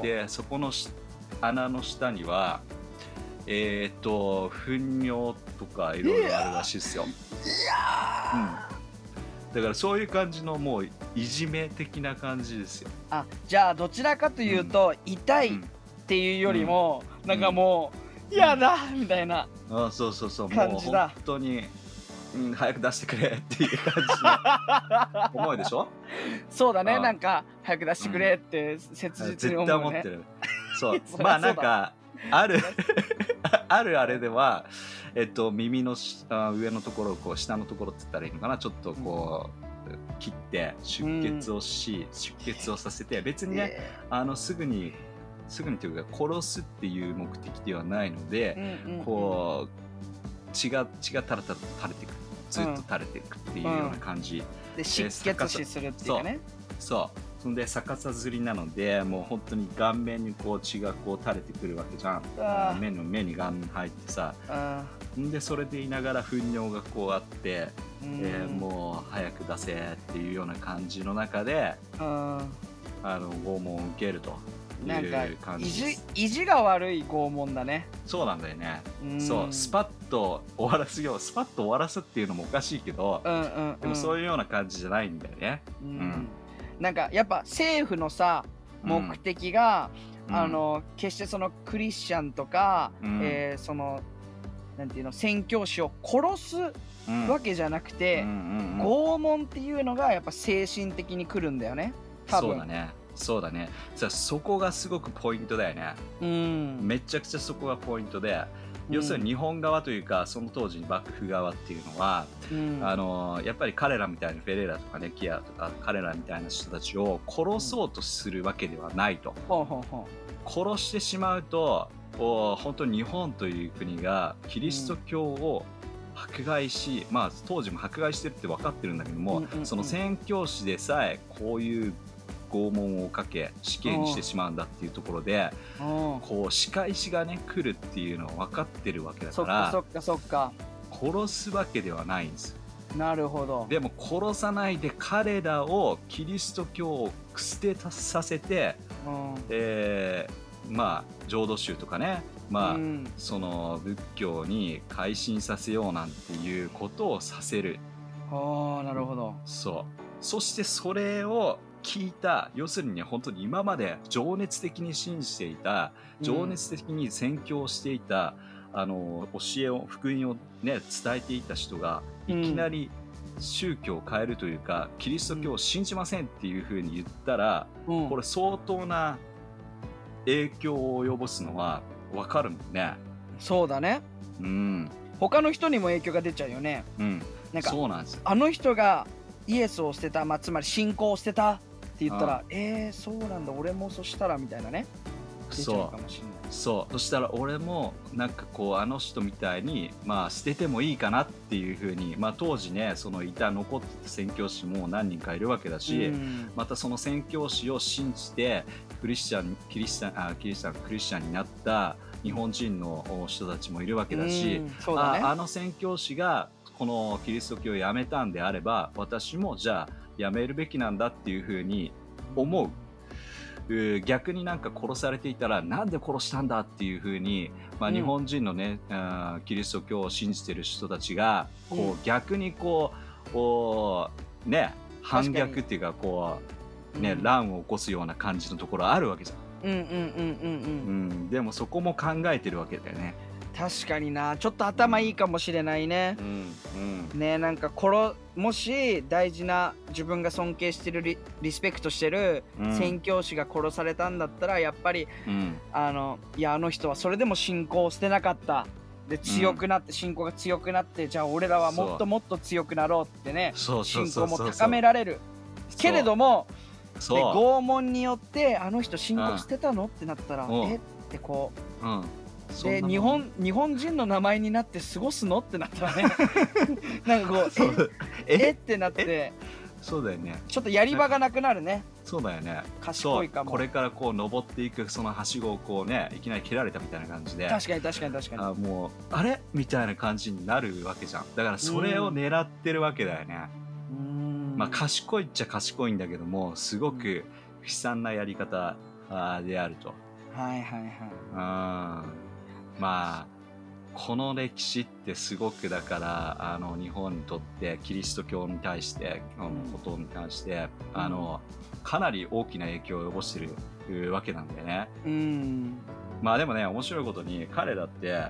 [0.02, 0.88] でそこのし
[1.40, 2.60] 穴の下には
[3.46, 7.12] えっ、と糞尿とかいろいろあるらしいですよ、うん、
[9.54, 15.73] だからそういう感じのもういじめ的な感じですよ、あじゃあどちらかというと、痛いっうん
[16.06, 17.92] ていうよりも、なんかも
[18.30, 19.48] う嫌だみたいな。
[19.70, 20.48] あそうそうそう。
[20.48, 21.08] もう感じだ。
[21.08, 21.64] 本当に、
[22.34, 23.94] うん、早く出してくれっていう感
[25.32, 25.42] じの。
[25.42, 25.88] 思いでしょ？
[26.50, 29.66] そうだねあなんか早く出してくれって切実に絶思うね。
[29.66, 30.24] 対思ってる。
[30.78, 31.00] そう。
[31.22, 31.92] まあなんか
[32.30, 32.58] ある
[33.68, 34.64] あるあれでは
[35.14, 38.58] えっと耳の下上のところをこう下のところって言ったらいいのかな？
[38.58, 39.50] ちょっとこ
[39.88, 44.92] う、切って出血をし、出血をさせて別にね、えあのすぐに
[45.48, 48.54] すぐにというか殺すっていう目的ではないのーで、
[48.87, 49.04] うんうんうん。
[49.04, 49.85] こう
[50.52, 52.12] 血が血がタラタラと垂れていく
[52.50, 54.42] ずっと垂れていくっていうような感じ、
[54.76, 56.38] で失血死するっていうかね
[56.78, 57.11] そ
[57.44, 62.22] そんで逆さずりなのでもう本当に顔面にこう血がこう垂れてくるわけじゃ
[62.74, 64.35] ん目の目にガン入ってさ
[65.16, 72.38] でそれで言いながら糞尿がこうあって、ーえーもう早く出せっていうような感じの中でうん
[73.02, 74.38] あの拷問を受けると
[74.87, 75.26] なんか
[75.58, 77.87] 意地意地が悪い拷問だね。
[78.06, 79.20] そうなんだよね、うん。
[79.20, 83.80] そうスパッと終わらすよスパッと終わらすっていうのもおかしいけど、うんうんうん。
[83.80, 85.88] でもそういうような感じじゃないんだよね、うん。
[85.88, 86.26] ん。
[86.80, 88.44] なんかやっぱ政府のさ
[88.82, 89.90] 目的が、
[90.28, 90.37] うん。
[90.37, 93.20] あの決してそのクリスチャンとか、うん。
[93.22, 94.00] えーその
[94.76, 96.56] なんていうの宣教師を殺す
[97.06, 97.28] うん。
[97.28, 101.92] わけじゃなくて、拷問っていうのがやっぱ精神的にくるんだよね。
[102.26, 102.50] 多分。
[102.50, 103.70] そうだねそうだね。
[103.94, 105.94] さそこがすごくポイントだよね。
[106.20, 106.79] うん。
[106.83, 108.44] めちゃくちゃそこがポイントで、
[108.90, 112.81] 要するに日本側というかその当時幕府側っていうのは、うん。
[112.83, 120.09] あのやっぱり彼らみたいなフェレーラとかねキアとか彼らみたいな人たちを殺そうとするわけではないと、ほうほうほ
[120.46, 125.64] 殺してしまうとお本当に日本という国がキリスト教を
[126.14, 129.66] 迫害し、まあ当時も迫害してるって分かってるんだけども、うんうんうん。
[129.66, 131.94] その宣教師でさえこういう
[132.54, 140.52] 拷問をかけ死刑にしてしまうんだっていうところで、こう仕返しがね来るっていうのは分かってるわけだそかっからそっかそっか。
[140.92, 142.56] 殺すわけではないんです。
[142.96, 143.66] なるほど。
[143.68, 149.34] でも殺さないで彼らをキリスト教を捨てさせて、うん。
[149.50, 153.12] えーまあ浄土宗とかねまあ、うん。
[153.18, 157.78] その仏教に改心させようなんていうことをさせる。
[158.30, 159.34] ああなるほど。
[159.44, 159.84] そう。
[160.20, 168.34] そしてそれを聞いた要するにね本当に今まで情熱的に信じていた情熱的に宣教していた、
[168.72, 172.90] あの教えを福音をね伝えていた人がいきなり
[173.38, 178.08] 宗教を変えるというか、キリスト教を信じませんっていうふうに言ったら、うん。
[178.08, 179.18] これ相当な
[180.24, 182.94] 影響を及ぼすのは分かるもんね。
[183.38, 184.02] そうだね。
[184.40, 186.84] うん、他の人にも影響が出ちゃうよね。
[186.98, 188.20] うん、なんかそうなんですよ。
[188.24, 189.06] あの人が
[189.46, 191.60] イエスを捨てた、まあ、つまり信仰を捨てた
[191.94, 194.87] って言ったらえー、そうなんだ俺もそしたらみたいなね。
[195.50, 196.00] そう。
[196.50, 196.92] そう。
[196.92, 206.50] そしたら俺もなんかこうあの人みたいにまあ捨ててもいいかなっていうふうにまあ当時ねそのいた残ってた宣教師も何人かいるわけだし、うん。
[206.57, 208.64] またその宣教師を信じて
[209.00, 215.18] クリスチャンキリスチャンあキリスチャンクリスチャンになった日本人の人たちもいるわけだし、うんだね。
[215.20, 221.92] ああの宣教師がこのキリスト教をやめたんであれば私もじゃあやめるべきなんだっていうふうに
[222.37, 222.70] 思う。
[224.05, 227.50] 逆になんか殺されていたらなんで殺したんだっていうふうに、
[227.81, 227.94] まあ、うん。
[227.94, 232.92] 日本人のね、あーキリスト教を信じてる人たちがこう、うん逆にこ
[234.46, 236.38] うね反逆っていうかこ
[236.94, 237.22] うね、うん。
[237.22, 241.11] 乱を起こすような感じのところあるわけじゃん、うんうんうんうんうん。
[241.11, 243.14] うん、でもそこも考えてるわけだよね。
[243.56, 244.36] 確かにな。
[244.36, 246.16] ちょっと頭いいかもしれないね。
[246.18, 246.52] うん
[247.12, 247.18] うん。
[247.18, 252.76] ねなんか殺もし大事な自分が尊敬してるリリスペクトしてるうん。
[252.76, 255.56] 宣教師が殺されたんだったらやっぱりうん。
[255.72, 258.66] あのいやあの人はそれでも信仰を捨てなかった。
[259.08, 263.52] で強くなって、信仰が強くなってじゃあ俺らはもっともっと強くなろうってね。
[263.54, 265.20] 信仰も高められる。
[265.78, 266.46] けれども
[266.94, 269.86] で拷問によってあの人信仰捨てたの？
[269.86, 270.54] ってなったらうん。
[270.64, 270.76] え？
[270.76, 272.04] ってこううん
[272.62, 276.02] で日本日本人の名前になって過ごすのってなったらね。
[277.07, 277.90] なんかこう
[278.26, 278.35] え？
[278.35, 278.46] え？
[278.48, 278.50] え？
[278.50, 279.33] ってなって。
[279.83, 280.42] そうだよね。
[280.48, 281.85] ちょっとやり場がなくなるね。
[282.04, 282.62] そうだよね。
[282.80, 283.50] 賢いかも。
[283.50, 287.48] これからこう登っていくそのはしごをこうねいきなり切られたみたいな感じで。
[287.48, 288.42] 確かに確かに確かに。
[288.42, 289.42] あもうあれ？
[289.52, 291.24] みたいな感じになるわけじゃん。
[291.37, 293.37] だからそれを狙ってるわけだよね、
[294.57, 297.24] まあ賢いっちゃ賢いんだけどもすごく
[297.62, 298.76] 悲惨なやり方
[299.44, 299.92] であると。
[300.35, 300.80] はいはい
[301.35, 302.04] はい。
[302.07, 302.23] うん
[302.78, 303.34] まあ
[303.94, 311.40] この歴史ってすごくだからあの日本にとってキリスト教に対してのことに関して、あの
[311.84, 313.48] かなり大きな影響を及ぼして
[313.88, 314.88] るわけなんだよね。
[315.06, 315.78] うん。
[316.22, 318.28] まあでもね面白いことに彼だって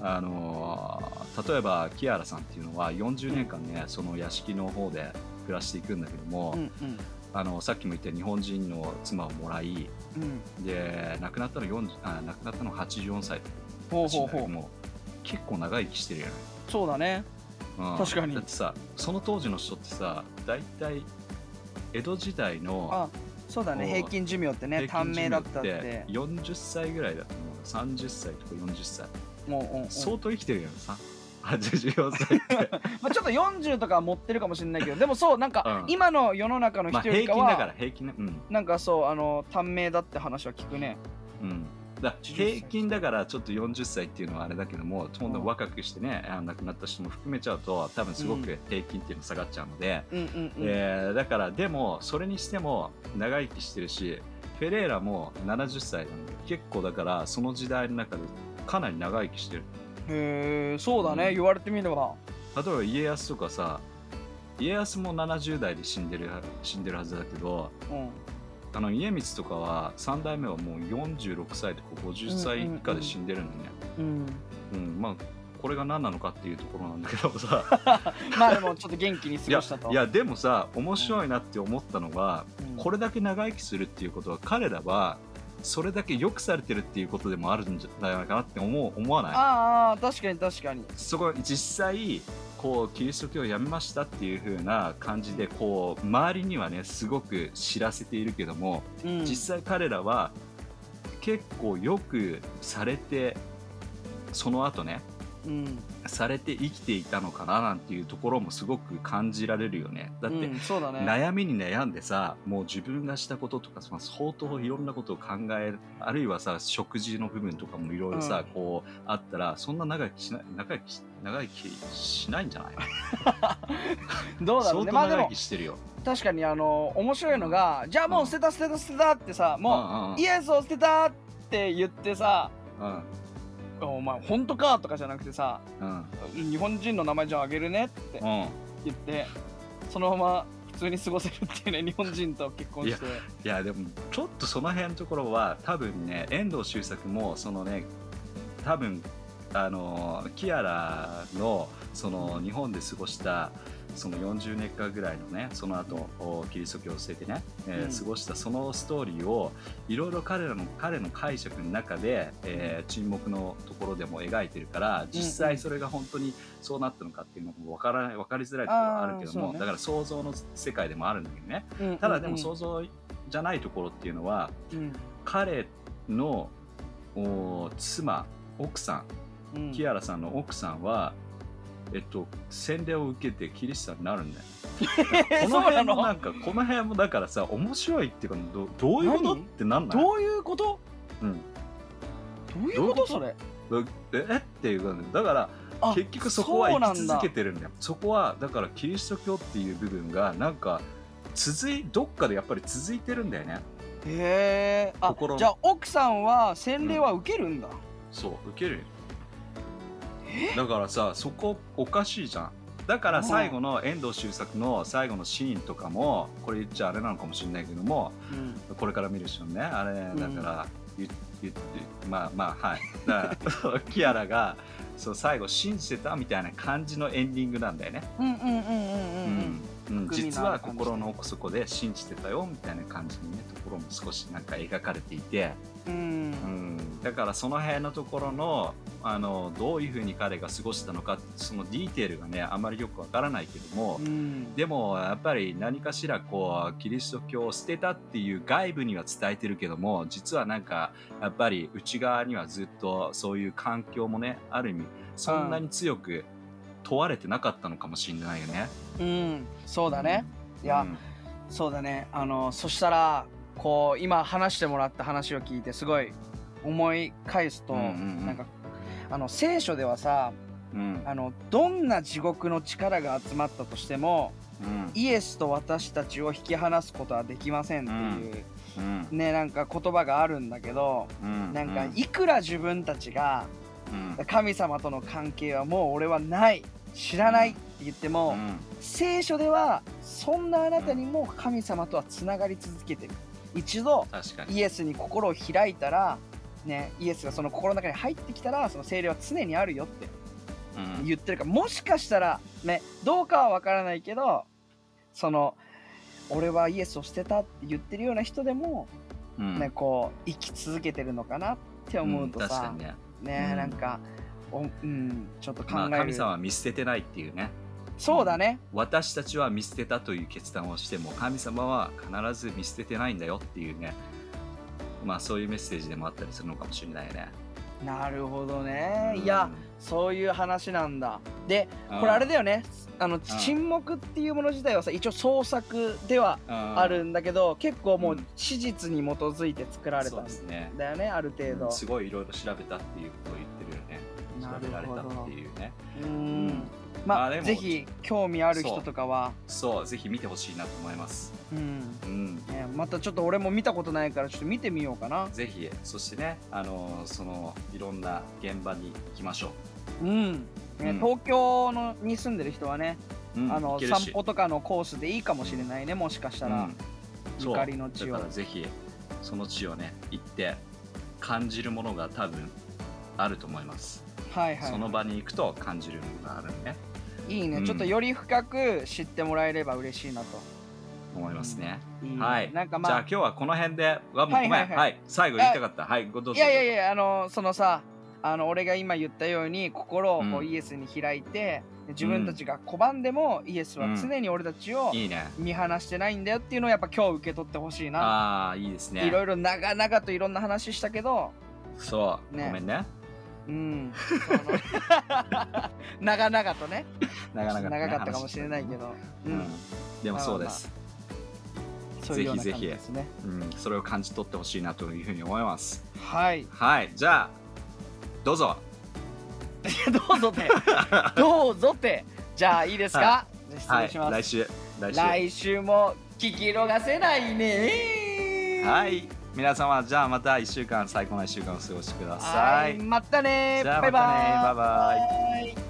[0.00, 1.00] あの
[1.46, 5.12] 例えばキアラさんっていうのは40年間ねその屋敷の方で
[5.44, 6.98] 暮らしていくんだけども、うんうん。
[7.32, 10.64] あのさっきも言った日本人の妻をもらいうん。
[10.64, 13.40] で亡くなったの40あ亡くなったの84歳
[13.90, 14.48] ほうほうほう。
[14.48, 14.64] もう
[15.22, 16.32] 結構長生きしてるよね、
[16.68, 17.24] そうだね。
[17.78, 17.98] うん。
[17.98, 18.34] 確かに。
[18.34, 21.02] だってさその当時の人ってさ大体
[21.92, 23.08] 江戸時代のあ
[23.48, 23.88] そうだね。
[23.88, 26.04] 平均寿命ってね短命命だったって。
[26.08, 27.90] 40歳ぐらいだと思う。
[27.96, 29.06] 30歳とか40歳。
[29.48, 30.96] もう相当生きてるよさ。
[31.42, 32.70] 84歳って。
[33.02, 35.90] まあちょっと40とかは持ってるかもしれないけどでもそうなんかうん。
[35.90, 38.14] 今の世の中のまあ人よりか平均だからは平均ね。
[38.16, 38.40] うん。
[38.50, 40.96] なんかそうあの短命だって話は聞くね。
[41.42, 41.66] うん
[42.00, 42.34] だ歳。
[42.34, 45.44] 平均だからちょっと40歳っていうのはあれだけどもどんどん。
[45.44, 54.20] 若くしてねあ亡くなった人も含めちゃうと多分すごく平均っていうの下がっちゃうので、えーだからでもそれにしても長生きしてるし
[54.58, 58.22] フェレーラも70歳なんで結構だからその時代の中で
[58.66, 59.62] かなり長生きしてる。
[60.08, 61.34] へえそうだね、うん。
[61.34, 62.14] 言われてみれば。
[62.56, 63.80] 例えば家康とかさ
[64.58, 66.28] 家康も70代で死んでる
[66.62, 68.08] 死んでるはずだけどうん
[68.72, 74.26] あの家光とかは3代目はもう46歳とか50歳以下で死んでるんだね、うん。
[74.72, 75.00] うん。
[75.00, 75.14] まあ
[75.60, 77.64] これが何なのかっていうところなんだけどさ。
[78.38, 79.90] まあでもちょっと元気に過ごしたと。
[79.90, 82.76] いやでもさ面白いなって思ったのが、うん。
[82.76, 85.18] これだけ長生きするっていうことは彼らは
[85.62, 89.32] それだけ良くされてるっていうことでもあるんじゃないかなって思う思わない？
[89.34, 90.84] ああ確かに確かに。
[90.96, 92.22] そこ実際
[92.60, 99.24] こうキリスト教をやめましたっていう風な感じでこう周りにはねすごく知らせているけども、うん。
[99.24, 100.30] 実際彼らは
[101.22, 103.34] 結構よくされて
[104.34, 105.19] その後ねうん
[106.06, 110.12] されて生きていたのかななんていうところもすごく感じられるよね。
[110.20, 111.00] だって、うん、そうだね。
[111.00, 118.52] 悩みに悩んでさもう自分がしたこととかその相当いろんなことを考えるあるいはさ食事の部分とかもいろいろさ、うん。
[118.52, 122.74] こうあったらそんな長生きしない長生きし長生きしないんじゃない
[124.40, 131.12] どうだろう相当長生きしてるよ、確かにあの面白いのがじゃあもう捨てた捨てた捨てたってさもうイエスを捨てたっ
[131.50, 132.50] て言ってさ
[132.80, 133.02] うん
[133.86, 136.50] お前本当かとかじゃなくてさうん。
[136.50, 138.24] 日本人の名前じゃああげるねってうん。
[138.84, 139.26] 言って
[139.90, 143.06] そのまま普通に過ごせるっていうね日本人と結婚して。
[143.44, 147.84] いやでもちょっとその辺のところは多分ね遠藤周作もそのね
[148.64, 149.02] 多分
[149.52, 153.50] あのキアラのその日本で過ごした
[153.96, 157.98] その40年間ぐらいのねその後おキリスト教を捨ててね、えーうん。
[157.98, 159.52] 過ごしたそのストーリーを
[159.88, 169.58] いろいろ彼らの彼の解釈の中で、えー沈黙のところでも描いてるから実際それが本当にそうなったのかっていうのも分からない分かりづらいところはあるけども、ね。
[169.58, 171.66] だから想像の世界でもあるんだけどね。
[171.80, 174.92] うんただでもうん想像じゃないところっていうのはうん。
[175.24, 175.66] 彼
[176.08, 176.48] の
[177.16, 178.26] お妻
[178.58, 178.96] 奥さ
[179.54, 179.72] んうん。
[179.72, 181.12] キアラさんの奥さんは、
[181.92, 184.46] えっと、洗礼を受けてキリシタンになるんだよ。
[185.30, 189.98] え この辺もなんかこの辺もだからさ面白いっていうかどどういうこと何ってなんない？
[190.02, 190.78] どういうこと？
[191.22, 191.40] うん、ど
[192.66, 193.06] ういうこと？
[193.06, 193.34] それ。
[194.12, 195.48] ええっていうかねだから
[195.80, 197.70] あ結局そこは生き続けてるんだよ。
[197.80, 200.80] そこはだからキリスト教っていう部分がなんか
[201.34, 203.60] 続いどっかでやっぱり続いてるんだよね。
[204.06, 205.38] へえあ心の。
[205.38, 207.68] じゃあ奥さんは洗礼は受けるんだ、
[208.10, 208.82] そう受けるよ。
[208.82, 208.99] え
[210.56, 212.50] だからさそこおかしいじゃん。
[212.86, 218.74] だからうん最後の遠藤周作の最後のシーンとかもこれ言っちゃあれなのかもしれないけどもうん。
[218.76, 219.62] これから見る人ね。
[219.62, 220.66] あれだから
[220.98, 221.08] 言
[221.42, 221.60] 言って
[222.08, 222.80] まあまあはい。
[223.06, 224.56] だから キアラが
[224.96, 228.02] そう最後信じてたみたいな感じのエンディングなんだよね、
[230.12, 235.52] 実は心の奥底で信じてたよみたいな感じのねところも少しなんか描かれていて、
[235.86, 235.94] うん。
[235.94, 244.54] うん、だからその辺のところのあのどういうふうに彼が過ごしたのかそのディテールがねあまりよくわからないけども、うん。
[244.54, 254.84] でもやっぱり何かしらこうキリスト教を捨てたっていう外部には伝えてるけども実はなんかやっぱり内側にはずっとそういう環境もねある意味
[255.16, 256.24] そんなに強く
[256.82, 258.68] 問われてなかったのかもしれないよね。
[258.98, 259.46] うん。
[259.66, 260.24] そうだね。
[260.62, 260.98] いや、うん。
[261.48, 262.08] そうだね。
[262.12, 263.26] あのそしたら
[263.60, 266.12] こう今話してもらった話を聞いてすごい
[266.64, 267.88] 思い返すと、うんうんう
[268.22, 268.26] ん。
[268.26, 268.46] なんか
[269.10, 270.32] あの聖書ではさ
[270.72, 271.02] うん。
[271.04, 274.32] あのどんな地獄の力が集まったとしても
[274.64, 274.90] うん。
[274.94, 278.44] イエスと私たちを引き離すことはできませんっていう、
[278.78, 279.08] うん。
[279.10, 281.52] ねなんか言葉があるんだけどうん。
[281.52, 283.44] なんかいくら自分たちが
[284.18, 284.24] うん。
[284.24, 286.62] 神様との関係はもう俺はない
[286.94, 288.56] 知らないって言っても、うん。
[288.80, 293.14] 聖書ではそんなあなたにも神様とはつながり続けてる
[293.54, 294.06] 一度
[294.48, 296.18] イエスに心を開いたら、
[296.64, 300.08] ね、イエスがその心の中に入ってきたらその聖霊は常にあるよって
[300.76, 301.04] うん。
[301.04, 304.44] 言ってるからもしかしたらねどうかは分からないけど
[305.12, 305.56] その
[306.28, 308.86] 俺はイエスを捨てたって言ってるような人でも、
[309.38, 309.58] うん。
[309.58, 311.58] ねこう生き続けてるのかなっ
[311.88, 312.94] て思うとさに、ね。
[313.20, 313.56] ねうん。
[313.56, 313.98] なんか
[314.52, 317.50] お、うん、ちょっと考える、まあ、神様は見捨ててないっていうね
[318.00, 318.58] そうだね。
[318.72, 323.94] 私たちは見捨てたという決断をしても神様は必ず見捨ててないんだよっていうね。
[325.04, 327.28] まあそういうメッセージでもあったりするのかもしれないよね。
[327.84, 329.22] なるほどね、うん。
[329.22, 331.20] いやそういう話なんだ。
[331.46, 332.00] でうん。
[332.00, 332.62] これあれだよね。
[332.98, 338.26] あの沈黙っていうもの自体はさ一応創作ではあるんだけど結構もううん。
[338.34, 341.08] 史実に基づいて作られたんですねだよね。
[341.08, 341.70] ある程度。
[341.70, 344.00] すごいいろいろ調べたっていうことを言ってるよね。
[344.40, 345.72] な調べられたっていうね。
[346.02, 346.62] うん
[347.06, 349.32] まあぜひ興味ある人とかは。
[349.46, 351.32] そうぜひ見てほしいなと思います。
[351.52, 351.98] うん。
[352.04, 352.36] うん。
[352.36, 355.28] ねまたちょっと俺も見たことないからちょっと見てみようかな。
[355.32, 359.52] ぜひそしてねあのそのいろんな現場に行きましょ
[360.02, 360.04] う。
[360.04, 360.32] ん。
[360.32, 360.38] ね
[360.80, 360.94] うん。
[360.98, 362.96] 東京のに住んでる人はね
[363.36, 366.68] う、うんあの散歩とかのコースでいいかもしれないねもしかしたら。
[367.38, 368.14] ゆかりの地を。
[368.14, 368.66] だからぜひ
[369.22, 370.54] その地をね行って
[371.20, 372.50] 感じるものが多分
[373.16, 376.76] あると思います、はいはいその場に行くと感じるものがあるね
[377.30, 377.64] いいね、うん。
[377.64, 380.26] ちょっとより深く知ってもらえれば嬉しいなと。
[381.16, 382.52] 思いますね、いいねはい。
[382.52, 384.76] なんかまあじゃあ今日はこの辺であもうごめんはいはい、はい。
[384.76, 385.00] はい。
[385.08, 385.84] 最後言いたかった。
[385.84, 386.38] はいごどうぞ。
[386.38, 387.82] いやいやいやあのそのさ
[388.22, 390.46] あの俺が今言ったように心をこううん。
[390.46, 394.92] イエスに開いて、自分たちが拒んでもイエスは常に俺たちを
[395.38, 399.06] 見放してないんだよっていうのをやっぱ今日受け取ってほしいな、ああいいですね。
[399.06, 401.32] いろいろ長々といろんな話したけど。
[401.76, 402.46] そう、ね。
[402.46, 402.84] ごめんね
[403.50, 403.92] うん。
[406.00, 406.86] 長々とね。
[407.34, 408.94] なかなか、ね、長かったかもしれないけど、
[409.26, 409.32] うん。
[409.32, 409.44] うん、
[410.02, 410.70] でもそうです、
[412.02, 412.92] そういうようなぜひぜひ。
[412.92, 413.06] ね。
[413.24, 415.84] うん、それを感じ取ってほしいなというふうに思います。
[416.00, 416.46] はい。
[416.50, 416.92] はい。
[416.94, 417.30] じゃあ
[418.24, 418.56] どうぞ。
[419.92, 420.48] どうぞって。
[421.20, 422.04] どうぞって。
[422.36, 423.26] じゃあいいですか、は
[423.58, 424.48] 失礼します、はい、来週。
[424.80, 425.00] 来週。
[425.00, 429.08] 来週も聞き逃せないねはい
[429.40, 433.60] 皆様じゃあまた1週間最高の1週間をお過ごしくださはいいまたね。
[433.62, 433.94] じゃあまたね。
[434.42, 434.94] バイバ
[435.46, 435.54] イ。
[435.66, 435.69] イ